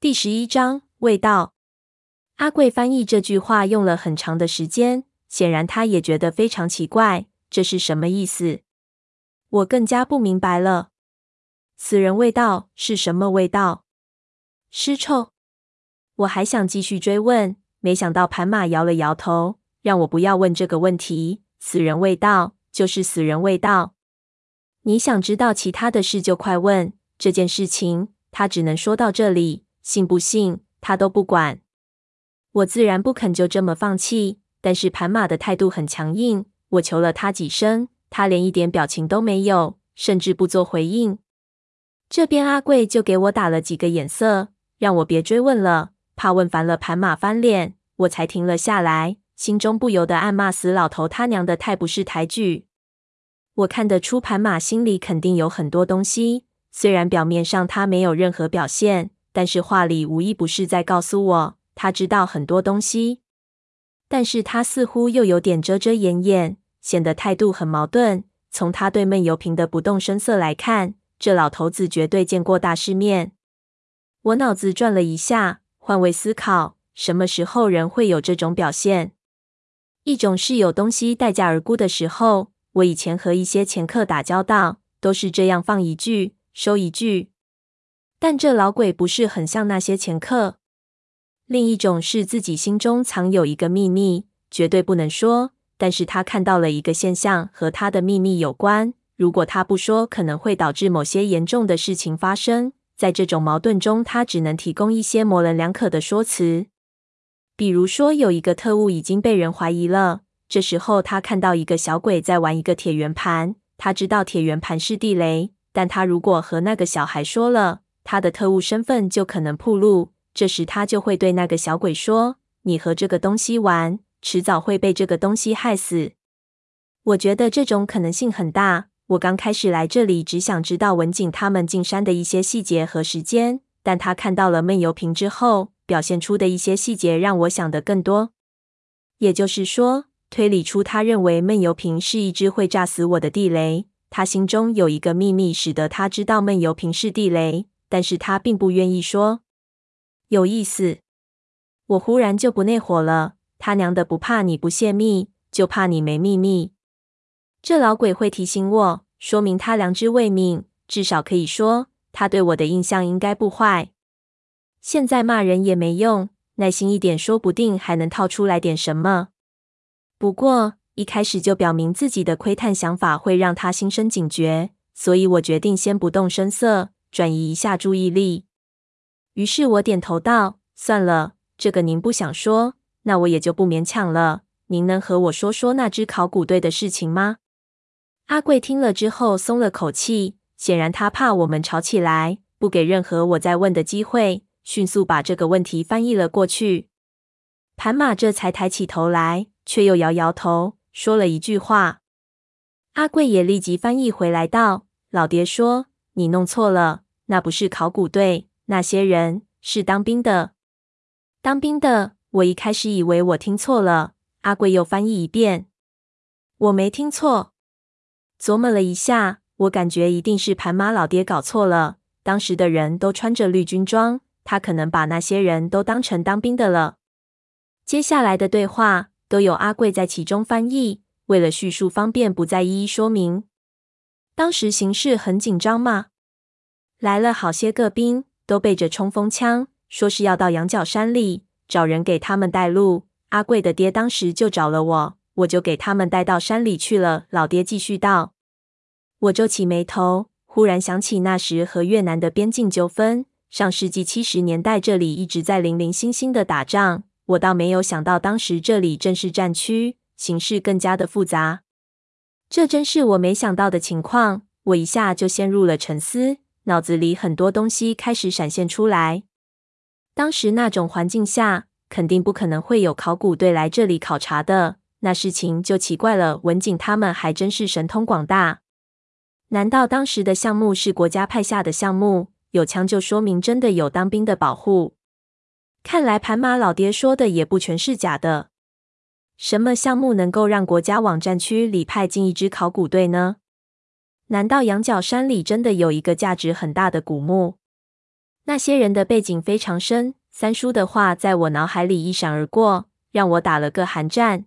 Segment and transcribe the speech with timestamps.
[0.00, 1.52] 第十一章味道。
[2.36, 8.60] 阿贵翻译这句话用了很长的时间，显然他也觉得非常奇怪，这是什么意思？
[9.50, 10.88] 我更加不明白了。
[11.76, 13.84] 死人味道是什么味道？
[14.70, 15.32] 尸臭。
[16.14, 21.42] 我还想继续追问，没想到盘马摇了摇头，让我不要问这个问题。
[21.58, 23.94] 死人味道就是死人味道。
[24.84, 26.94] 你想知道其他的事就快问。
[27.18, 29.66] 这件事情他只能说到这里。
[29.90, 31.62] 信不信他都不管，
[32.52, 34.38] 我自然不肯就这么放弃。
[34.60, 41.18] 但是盘马的态度很强硬，我求了他几声，他连一点表情都没有，甚至不做回应。
[42.08, 52.66] 这边阿贵就给我打了几个眼色，让我别追问了，怕问烦了盘马翻脸，我才停了下来，心中不由得暗骂死老头他娘的太不识抬举。
[53.54, 59.10] 我看得出盘马心里肯定有很多东西，虽然表面上他没有任何表现。
[59.32, 63.20] 但是话里无一不是在告诉我，他知道很多东西。
[64.08, 68.24] 但是他似乎又有点遮遮掩掩，显得态度很矛盾。
[68.50, 73.32] 从他对闷油瓶的不动声色来看，这老头子绝对见过大世面。
[74.22, 79.12] 我脑子转了一下，换位思考，什么时候人会有这种表现？
[80.02, 87.30] 一种是有东西待价而沽的时候，我以前和一些前客打交道，都是这样放一句，收一句。
[88.20, 90.58] 但这老鬼不是很像那些前客。
[91.46, 95.52] 另一种是自己心中藏有一个秘密，绝对不能说。
[95.78, 102.74] 但是他看到了一个现象和他的秘密有关，如果他不说，可能会导致某些严重的事情发生。
[102.94, 106.66] 在这种矛盾中，他只能提供一些模棱两可的说辞。
[107.56, 117.80] 比如说，有一个特务已经被人怀疑了，这时候他看到一个小鬼在玩一个铁圆盘，他知道铁圆盘是地雷，但他如果和那个小孩说了。
[118.10, 126.14] 他的特务身份就可能暴露，这时他就会对那个小鬼说：“你和这个东西玩，迟早会被这个东西害死。”
[127.14, 128.88] 我觉得这种可能性很大。
[129.10, 138.32] 我刚开始来这里，只想知道文景他们进山的一些细节和时间，但他看到了闷油瓶之后，表现出的一些细节让我想得更多。
[139.18, 143.86] 也就是说，推理出他认为闷油瓶是一只会炸死我的地雷。
[144.10, 147.66] 他心中有一个秘密，使得他知道闷油瓶是地雷。
[147.90, 149.42] 但是他并不愿意说，
[150.28, 151.00] 有意思。
[151.86, 153.34] 我忽然就不内火了。
[153.58, 156.72] 他娘的，不怕你不泄密，就怕你没秘密。
[157.60, 163.90] 这老鬼会提醒我，说明他良知未泯，至少可以说他对我的印象应该不坏。
[164.80, 169.28] 现在骂人也没用，耐心一点，说不定还能套出来点什么。
[170.16, 176.90] 不过一开始就表明自己的窥探想法会让他心生警觉，所以我决定先不动声色。
[177.10, 178.44] 转移一下注意力，
[179.34, 184.42] 于是我点头道：“算了，这个您不想说，那我也就不勉强了。
[184.68, 187.38] 您能和我说说那支考古队的事情吗？”
[188.26, 196.88] 阿贵听了之后松了口气，显然他怕我们吵起来，不给任何我再问的机会，迅速把这个问题翻译了过去。
[197.76, 202.02] 盘马这才抬起头来，却又摇摇头，说了一句话。
[202.92, 210.52] 阿贵也立即翻译回来道：“老爹说。”你弄错了，那不是考古队，那些人是当兵的。
[211.42, 214.12] 当兵的，我一开始以为我听错了。
[214.42, 215.66] 阿贵又翻译一遍，
[216.58, 217.52] 我没听错。
[218.40, 221.98] 琢磨了一下，我感觉一定是盘马老爹搞错了。
[222.22, 226.96] 当时的人都穿着绿军装，他可能把那些人都当成当兵的了。
[227.84, 233.44] 接下来的对话都有阿贵在其中翻译，为了叙述方便，不再一一说明。
[234.40, 236.06] 当时形势很紧张吗？
[236.98, 243.02] 来了好些个兵，都背着冲锋枪，说是要到羊角山里找人给他们带路。
[243.28, 247.26] 阿贵的爹当时就找了我，我就给他们带到山里去了。
[247.28, 248.32] 老爹继续道。
[249.18, 253.26] 我皱起眉头，忽然想起那时和越南的边境纠纷。
[253.50, 261.60] 上世纪七十年代，这里一直在零零星星的打仗，我倒没有想到当时这里正是战区，形势更加的复杂。
[262.50, 269.22] 这真是我没想到的情况，我一下就陷入了沉思，脑子里很多东西开始闪现出来。
[270.14, 276.40] 当时那种环境下，肯定不可能会有考古队来这里考察的，那事情就奇怪了。
[276.42, 278.62] 文景他们还真是神通广大，
[279.50, 282.32] 难道当时的项目是国家派下的项目？
[282.50, 284.96] 有枪就说明真的有当兵的保护。
[285.84, 288.49] 看来盘马老爹说的也不全是假的。
[289.42, 293.36] 什么项目能够让国家网站区里派进一支考古队呢？
[294.26, 297.56] 难道羊角山里真的有一个价值很大的古墓？
[298.44, 300.14] 那些人的背景非常深。
[300.30, 304.44] 三叔的话在我脑海里一闪而过，让我打了个寒战。